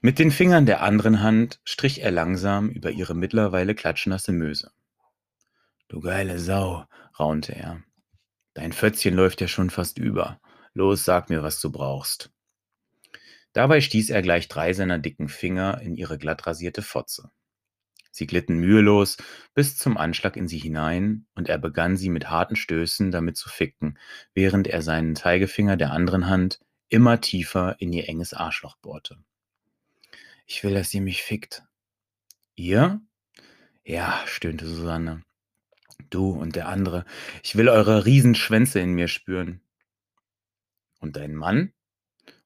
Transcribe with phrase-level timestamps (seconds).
[0.00, 4.70] Mit den Fingern der anderen Hand strich er langsam über ihre mittlerweile klatschnasse Möse.
[5.88, 6.84] Du geile Sau,
[7.18, 7.82] raunte er.
[8.54, 10.40] Dein Fötzchen läuft ja schon fast über.
[10.72, 12.30] Los, sag mir, was du brauchst.
[13.52, 17.30] Dabei stieß er gleich drei seiner dicken Finger in ihre glattrasierte Fotze.
[18.10, 19.16] Sie glitten mühelos
[19.54, 23.48] bis zum Anschlag in sie hinein, und er begann sie mit harten Stößen damit zu
[23.48, 23.98] ficken,
[24.34, 29.18] während er seinen Zeigefinger der anderen Hand immer tiefer in ihr enges Arschloch bohrte.
[30.46, 31.62] Ich will, dass ihr mich fickt.
[32.54, 33.00] Ihr?
[33.84, 35.22] Ja, stöhnte Susanne.
[36.10, 37.04] Du und der andere.
[37.42, 39.60] Ich will eure Riesenschwänze in mir spüren.
[41.00, 41.72] Und dein Mann?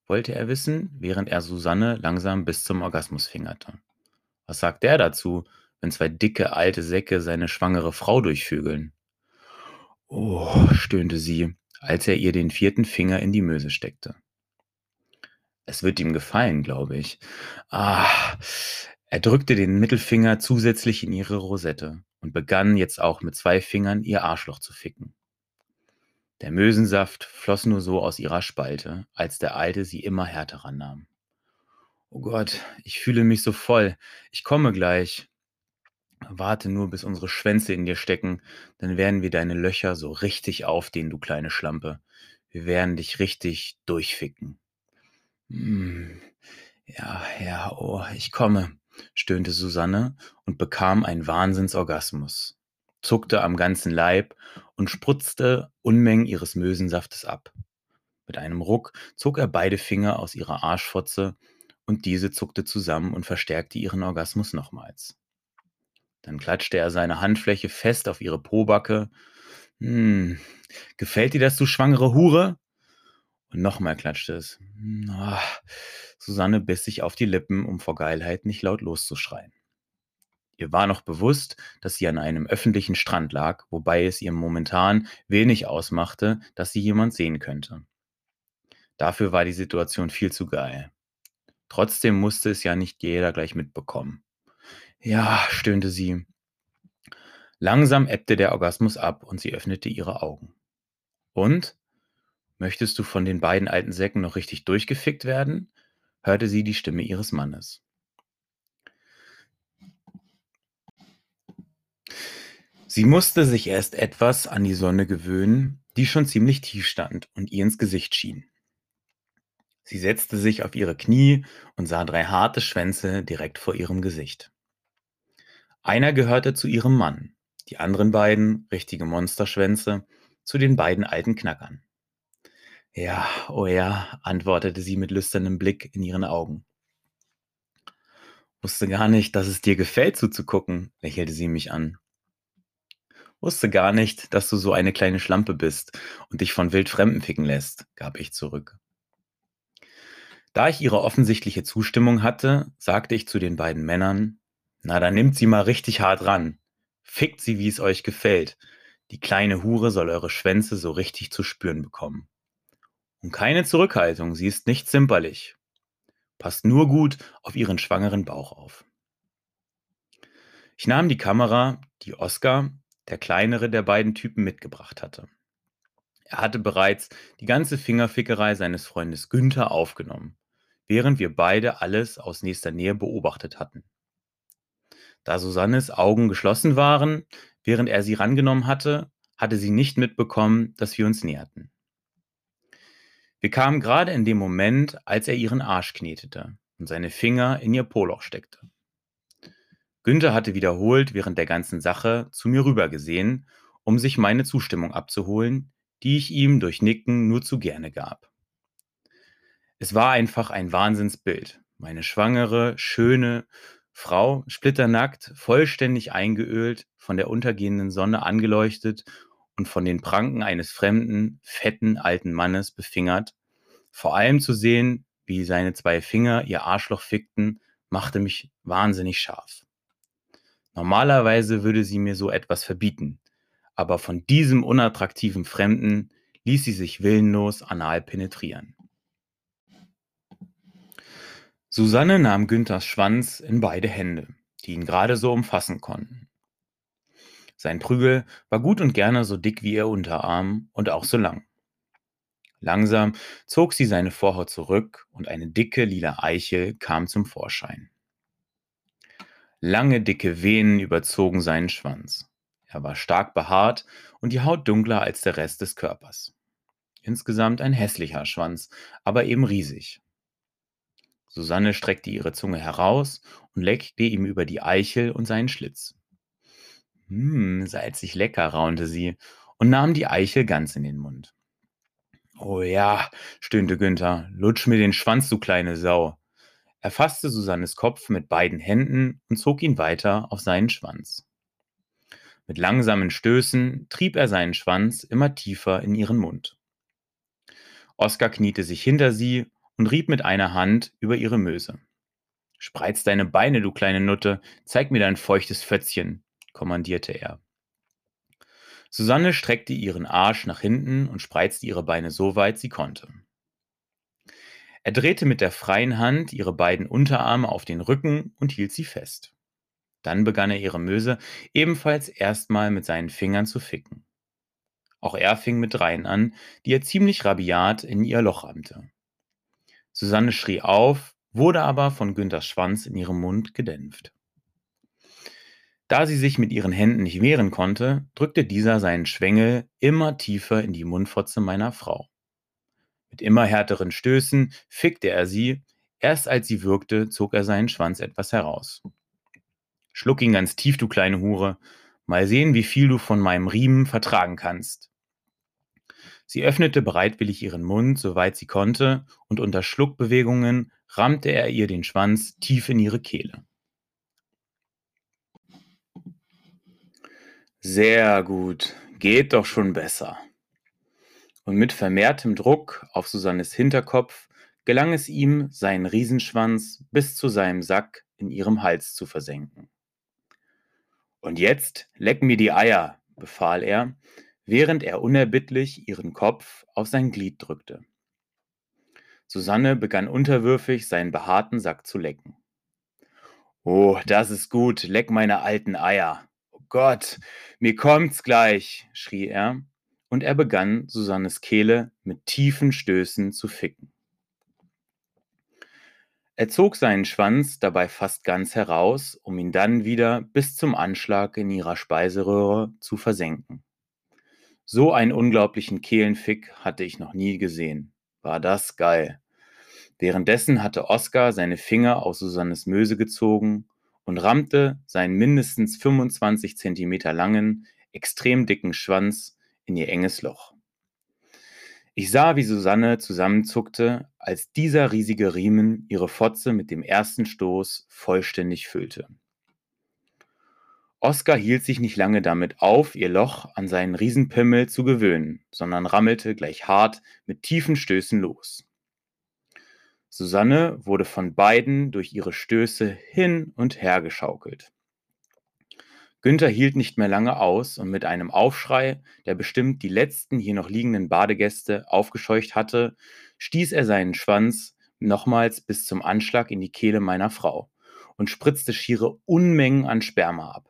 [0.09, 3.75] wollte er wissen, während er Susanne langsam bis zum Orgasmus fingerte.
[4.47, 5.45] Was sagt der dazu,
[5.81, 8.93] wenn zwei dicke alte Säcke seine schwangere Frau durchvögeln?
[10.09, 14.17] Oh, stöhnte sie, als er ihr den vierten Finger in die Möse steckte.
[15.69, 17.19] Es wird ihm gefallen, glaube ich.
[17.69, 18.09] Ah,
[19.09, 24.03] er drückte den Mittelfinger zusätzlich in ihre Rosette und begann jetzt auch mit zwei Fingern
[24.03, 25.13] ihr Arschloch zu ficken.
[26.41, 31.07] Der Mösensaft floss nur so aus ihrer Spalte, als der Alte sie immer härter rannahm.
[32.09, 33.99] Oh Gott, ich fühle mich so voll.
[34.31, 35.29] Ich komme gleich.
[36.31, 38.41] Warte nur, bis unsere Schwänze in dir stecken,
[38.79, 42.01] dann werden wir deine Löcher so richtig aufdehnen, du kleine Schlampe.
[42.49, 44.59] Wir werden dich richtig durchficken.
[45.51, 46.21] Hm.
[46.87, 48.73] Ja, ja, oh, ich komme,
[49.15, 52.59] stöhnte Susanne und bekam einen Wahnsinnsorgasmus
[53.03, 54.35] zuckte am ganzen Leib
[54.77, 57.53] und spritzte Unmengen ihres Mösensaftes ab.
[58.27, 61.37] Mit einem Ruck zog er beide Finger aus ihrer Arschfotze
[61.87, 65.17] und diese zuckte zusammen und verstärkte ihren Orgasmus nochmals.
[66.23, 69.09] Dann klatschte er seine Handfläche fest auf ihre Pobacke.
[69.81, 70.39] Hm,
[70.97, 72.59] gefällt dir das, du schwangere Hure?
[73.51, 74.59] Und nochmal klatschte es.
[75.11, 75.39] Oh,
[76.19, 79.53] Susanne biss sich auf die Lippen, um vor Geilheit nicht laut loszuschreien.
[80.59, 85.07] Ihr war noch bewusst, dass sie an einem öffentlichen Strand lag, wobei es ihr momentan
[85.29, 87.85] wenig ausmachte, dass sie jemand sehen könnte.
[88.97, 90.91] Dafür war die Situation viel zu geil.
[91.69, 94.25] Trotzdem musste es ja nicht jeder gleich mitbekommen.
[95.01, 96.27] Ja, stöhnte sie.
[97.61, 100.55] Langsam ebbte der Orgasmus ab und sie öffnete ihre Augen.
[101.33, 101.78] Und?
[102.59, 105.73] Möchtest du von den beiden alten Säcken noch richtig durchgefickt werden?
[106.23, 107.83] hörte sie die Stimme ihres Mannes.
[112.87, 117.53] Sie musste sich erst etwas an die Sonne gewöhnen, die schon ziemlich tief stand und
[117.53, 118.45] ihr ins Gesicht schien.
[119.85, 124.53] Sie setzte sich auf ihre Knie und sah drei harte Schwänze direkt vor ihrem Gesicht.
[125.83, 127.35] Einer gehörte zu ihrem Mann,
[127.69, 130.07] die anderen beiden, richtige Monsterschwänze,
[130.45, 131.83] zu den beiden alten Knackern.
[133.01, 136.65] Ja, oh ja, antwortete sie mit lüsternem Blick in ihren Augen.
[138.61, 141.99] Wusste gar nicht, dass es dir gefällt zuzugucken, lächelte sie mich an.
[143.41, 145.97] Wusste gar nicht, dass du so eine kleine Schlampe bist
[146.29, 148.79] und dich von Wildfremden ficken lässt, gab ich zurück.
[150.53, 154.41] Da ich ihre offensichtliche Zustimmung hatte, sagte ich zu den beiden Männern,
[154.83, 156.59] na dann nimmt sie mal richtig hart ran.
[157.05, 158.59] Fickt sie, wie es euch gefällt.
[159.13, 162.29] Die kleine Hure soll eure Schwänze so richtig zu spüren bekommen.
[163.21, 165.57] Und keine Zurückhaltung, sie ist nicht zimperlich.
[166.39, 168.85] Passt nur gut auf ihren schwangeren Bauch auf.
[170.77, 172.71] Ich nahm die Kamera, die Oscar,
[173.09, 175.29] der kleinere der beiden Typen, mitgebracht hatte.
[176.25, 177.09] Er hatte bereits
[177.41, 180.37] die ganze Fingerfickerei seines Freundes Günther aufgenommen,
[180.87, 183.83] während wir beide alles aus nächster Nähe beobachtet hatten.
[185.25, 187.27] Da Susannes Augen geschlossen waren,
[187.65, 191.73] während er sie rangenommen hatte, hatte sie nicht mitbekommen, dass wir uns näherten.
[193.41, 197.73] Wir kamen gerade in dem Moment, als er ihren Arsch knetete und seine Finger in
[197.75, 198.59] ihr Poloch steckte.
[200.03, 203.47] Günther hatte wiederholt während der ganzen Sache zu mir rübergesehen,
[203.85, 205.73] um sich meine Zustimmung abzuholen,
[206.03, 208.31] die ich ihm durch Nicken nur zu gerne gab.
[209.79, 211.61] Es war einfach ein Wahnsinnsbild.
[211.79, 213.47] Meine schwangere, schöne
[213.93, 219.05] Frau, splitternackt, vollständig eingeölt, von der untergehenden Sonne angeleuchtet
[219.57, 223.35] und von den Pranken eines fremden, fetten alten Mannes befingert.
[223.99, 227.59] Vor allem zu sehen, wie seine zwei Finger ihr Arschloch fickten,
[227.91, 229.67] machte mich wahnsinnig scharf.
[230.73, 233.19] Normalerweise würde sie mir so etwas verbieten,
[233.75, 236.11] aber von diesem unattraktiven Fremden
[236.45, 238.77] ließ sie sich willenlos anal penetrieren.
[241.69, 244.29] Susanne nahm Günthers Schwanz in beide Hände,
[244.65, 246.29] die ihn gerade so umfassen konnten.
[247.57, 251.48] Sein Prügel war gut und gerne so dick wie ihr Unterarm und auch so lang.
[252.61, 253.15] Langsam
[253.47, 257.91] zog sie seine Vorhaut zurück und eine dicke lila Eichel kam zum Vorschein.
[259.61, 262.29] Lange, dicke Venen überzogen seinen Schwanz.
[262.67, 263.87] Er war stark behaart
[264.21, 266.35] und die Haut dunkler als der Rest des Körpers.
[267.03, 268.69] Insgesamt ein hässlicher Schwanz,
[269.05, 270.03] aber eben riesig.
[271.29, 273.21] Susanne streckte ihre Zunge heraus
[273.55, 275.95] und leckte ihm über die Eichel und seinen Schlitz.
[277.09, 279.17] Hm, salzig lecker, raunte sie
[279.59, 281.35] und nahm die Eichel ganz in den Mund.
[282.41, 286.19] Oh ja, stöhnte Günther, lutsch mir den Schwanz, du kleine Sau.
[286.81, 291.27] Er fasste Susannes Kopf mit beiden Händen und zog ihn weiter auf seinen Schwanz.
[292.47, 296.57] Mit langsamen Stößen trieb er seinen Schwanz immer tiefer in ihren Mund.
[297.97, 299.47] Oskar kniete sich hinter sie
[299.77, 301.81] und rieb mit einer Hand über ihre Möse.
[302.57, 307.41] Spreiz deine Beine, du kleine Nutte, zeig mir dein feuchtes Fötzchen, kommandierte er.
[308.91, 313.09] Susanne streckte ihren Arsch nach hinten und spreizte ihre Beine so weit sie konnte.
[314.83, 318.85] Er drehte mit der freien Hand ihre beiden Unterarme auf den Rücken und hielt sie
[318.85, 319.35] fest.
[320.03, 321.19] Dann begann er ihre Möse
[321.53, 324.07] ebenfalls erstmal mit seinen Fingern zu ficken.
[325.01, 328.91] Auch er fing mit dreien an, die er ziemlich rabiat in ihr Loch rammte.
[329.93, 334.13] Susanne schrie auf, wurde aber von Günthers Schwanz in ihrem Mund gedämpft.
[335.89, 340.63] Da sie sich mit ihren Händen nicht wehren konnte, drückte dieser seinen Schwengel immer tiefer
[340.63, 342.09] in die Mundfotze meiner Frau.
[343.11, 345.63] Mit immer härteren Stößen fickte er sie,
[345.99, 348.83] erst als sie würgte, zog er seinen Schwanz etwas heraus.
[349.95, 351.59] Schluck ihn ganz tief, du kleine Hure,
[352.05, 354.91] mal sehen, wie viel du von meinem Riemen vertragen kannst.
[356.27, 361.83] Sie öffnete bereitwillig ihren Mund, soweit sie konnte, und unter Schluckbewegungen rammte er ihr den
[361.83, 363.48] Schwanz tief in ihre Kehle.
[367.61, 370.17] Sehr gut, geht doch schon besser
[371.49, 374.29] und mit vermehrtem Druck auf Susannes Hinterkopf
[374.67, 379.71] gelang es ihm, seinen Riesenschwanz bis zu seinem Sack in ihrem Hals zu versenken.
[381.21, 383.97] Und jetzt leck mir die Eier, befahl er,
[384.45, 387.81] während er unerbittlich ihren Kopf auf sein Glied drückte.
[389.27, 392.37] Susanne begann unterwürfig seinen behaarten Sack zu lecken.
[393.65, 396.28] Oh, das ist gut, leck meine alten Eier.
[396.69, 397.19] Gott,
[397.61, 399.63] mir kommt's gleich, schrie er
[400.11, 403.93] und er begann, Susannes Kehle mit tiefen Stößen zu ficken.
[406.37, 411.37] Er zog seinen Schwanz dabei fast ganz heraus, um ihn dann wieder bis zum Anschlag
[411.37, 413.65] in ihrer Speiseröhre zu versenken.
[414.65, 417.93] So einen unglaublichen Kehlenfick hatte ich noch nie gesehen.
[418.23, 419.21] War das geil.
[419.99, 423.69] Währenddessen hatte Oskar seine Finger aus Susannes Möse gezogen
[424.09, 430.55] und rammte seinen mindestens 25 Zentimeter langen, extrem dicken Schwanz in ihr enges Loch.
[431.95, 437.85] Ich sah, wie Susanne zusammenzuckte, als dieser riesige Riemen ihre Fotze mit dem ersten Stoß
[437.91, 439.09] vollständig füllte.
[441.01, 445.85] Oskar hielt sich nicht lange damit auf, ihr Loch an seinen Riesenpimmel zu gewöhnen, sondern
[445.85, 448.68] rammelte gleich hart mit tiefen Stößen los.
[450.11, 454.73] Susanne wurde von beiden durch ihre Stöße hin und her geschaukelt.
[456.21, 460.55] Günther hielt nicht mehr lange aus und mit einem Aufschrei, der bestimmt die letzten hier
[460.55, 462.97] noch liegenden Badegäste aufgescheucht hatte,
[463.37, 467.71] stieß er seinen Schwanz nochmals bis zum Anschlag in die Kehle meiner Frau
[468.17, 470.68] und spritzte schiere Unmengen an Sperma ab.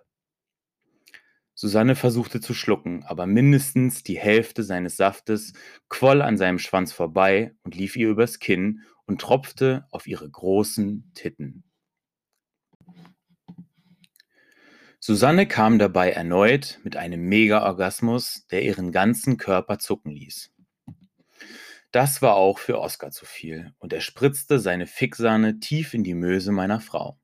[1.61, 5.55] Susanne versuchte zu schlucken, aber mindestens die Hälfte seines Saftes
[5.89, 11.11] quoll an seinem Schwanz vorbei und lief ihr übers Kinn und tropfte auf ihre großen
[11.15, 11.65] Titten.
[15.01, 20.53] Susanne kam dabei erneut mit einem Mega-Orgasmus, der ihren ganzen Körper zucken ließ.
[21.91, 26.15] Das war auch für Oskar zu viel und er spritzte seine Fixsahne tief in die
[26.15, 27.19] Möse meiner Frau.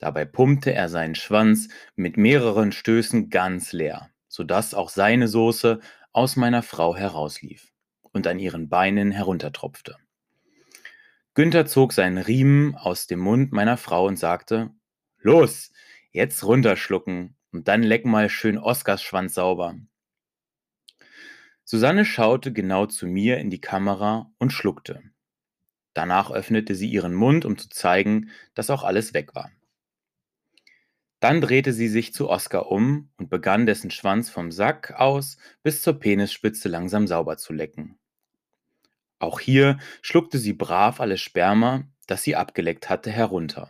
[0.00, 5.78] Dabei pumpte er seinen Schwanz mit mehreren Stößen ganz leer, sodass auch seine Soße
[6.12, 7.72] aus meiner Frau herauslief
[8.10, 9.96] und an ihren Beinen heruntertropfte.
[11.34, 14.70] Günther zog seinen Riemen aus dem Mund meiner Frau und sagte:
[15.18, 15.70] Los,
[16.12, 19.76] Jetzt runterschlucken und dann leck mal schön Oskars Schwanz sauber.
[21.64, 25.02] Susanne schaute genau zu mir in die Kamera und schluckte.
[25.94, 29.52] Danach öffnete sie ihren Mund, um zu zeigen, dass auch alles weg war.
[31.20, 35.82] Dann drehte sie sich zu Oskar um und begann dessen Schwanz vom Sack aus bis
[35.82, 37.98] zur Penisspitze langsam sauber zu lecken.
[39.18, 43.68] Auch hier schluckte sie brav alles Sperma, das sie abgeleckt hatte, herunter.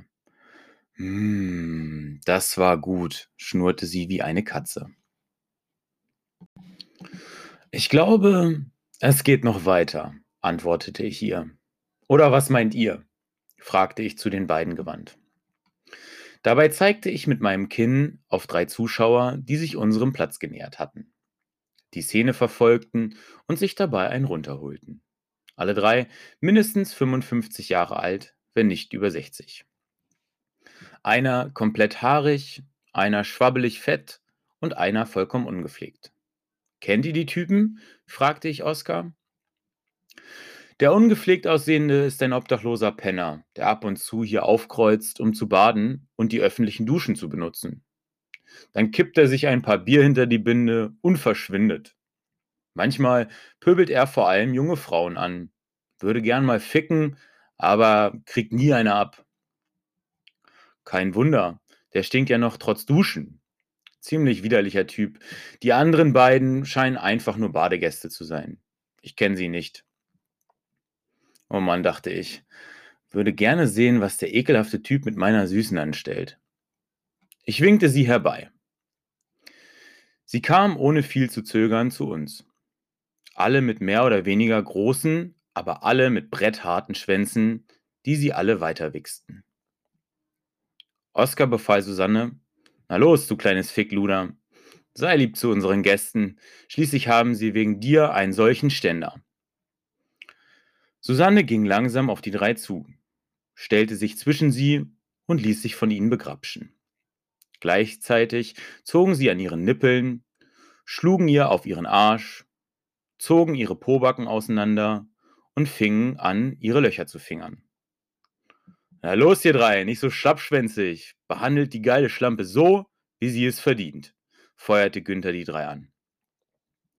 [0.92, 4.90] Hm, das war gut, schnurrte sie wie eine Katze.
[7.72, 8.64] Ich glaube,
[9.00, 11.50] Es geht noch weiter, antwortete ich ihr.
[12.06, 13.04] Oder was meint ihr?
[13.58, 15.18] fragte ich zu den beiden gewandt.
[16.42, 21.12] Dabei zeigte ich mit meinem Kinn auf drei Zuschauer, die sich unserem Platz genähert hatten,
[21.92, 23.16] die Szene verfolgten
[23.46, 25.02] und sich dabei einen runterholten.
[25.54, 26.08] Alle drei
[26.40, 29.66] mindestens 55 Jahre alt, wenn nicht über 60.
[31.02, 34.22] Einer komplett haarig, einer schwabbelig fett
[34.60, 36.12] und einer vollkommen ungepflegt.
[36.80, 37.80] Kennt ihr die Typen?
[38.06, 39.12] fragte ich Oskar.
[40.80, 45.46] Der ungepflegt aussehende ist ein obdachloser Penner, der ab und zu hier aufkreuzt, um zu
[45.46, 47.84] baden und die öffentlichen Duschen zu benutzen.
[48.72, 51.96] Dann kippt er sich ein paar Bier hinter die Binde und verschwindet.
[52.72, 53.28] Manchmal
[53.60, 55.52] pöbelt er vor allem junge Frauen an,
[55.98, 57.18] würde gern mal ficken,
[57.58, 59.26] aber kriegt nie eine ab.
[60.84, 61.60] Kein Wunder,
[61.92, 63.42] der stinkt ja noch trotz Duschen.
[64.00, 65.18] Ziemlich widerlicher Typ.
[65.62, 68.62] Die anderen beiden scheinen einfach nur Badegäste zu sein.
[69.02, 69.84] Ich kenne sie nicht.
[71.50, 72.44] Oh Mann, dachte ich,
[73.10, 76.38] würde gerne sehen, was der ekelhafte Typ mit meiner Süßen anstellt.
[77.44, 78.50] Ich winkte sie herbei.
[80.24, 82.46] Sie kam ohne viel zu zögern zu uns.
[83.34, 87.66] Alle mit mehr oder weniger großen, aber alle mit brettharten Schwänzen,
[88.06, 89.42] die sie alle weiterwichsten.
[91.12, 92.38] Oskar befahl Susanne,
[92.88, 94.36] na los, du kleines Fickluder,
[94.94, 96.38] sei lieb zu unseren Gästen,
[96.68, 99.20] schließlich haben sie wegen dir einen solchen Ständer.
[101.00, 102.86] Susanne ging langsam auf die drei zu,
[103.54, 104.86] stellte sich zwischen sie
[105.26, 106.74] und ließ sich von ihnen begrapschen.
[107.60, 108.54] Gleichzeitig
[108.84, 110.24] zogen sie an ihren Nippeln,
[110.84, 112.44] schlugen ihr auf ihren Arsch,
[113.18, 115.06] zogen ihre Pobacken auseinander
[115.54, 117.62] und fingen an, ihre Löcher zu fingern.
[119.02, 121.14] Na los, ihr drei, nicht so schlappschwänzig.
[121.26, 122.86] Behandelt die geile Schlampe so,
[123.18, 124.14] wie sie es verdient,
[124.56, 125.90] feuerte Günther die drei an.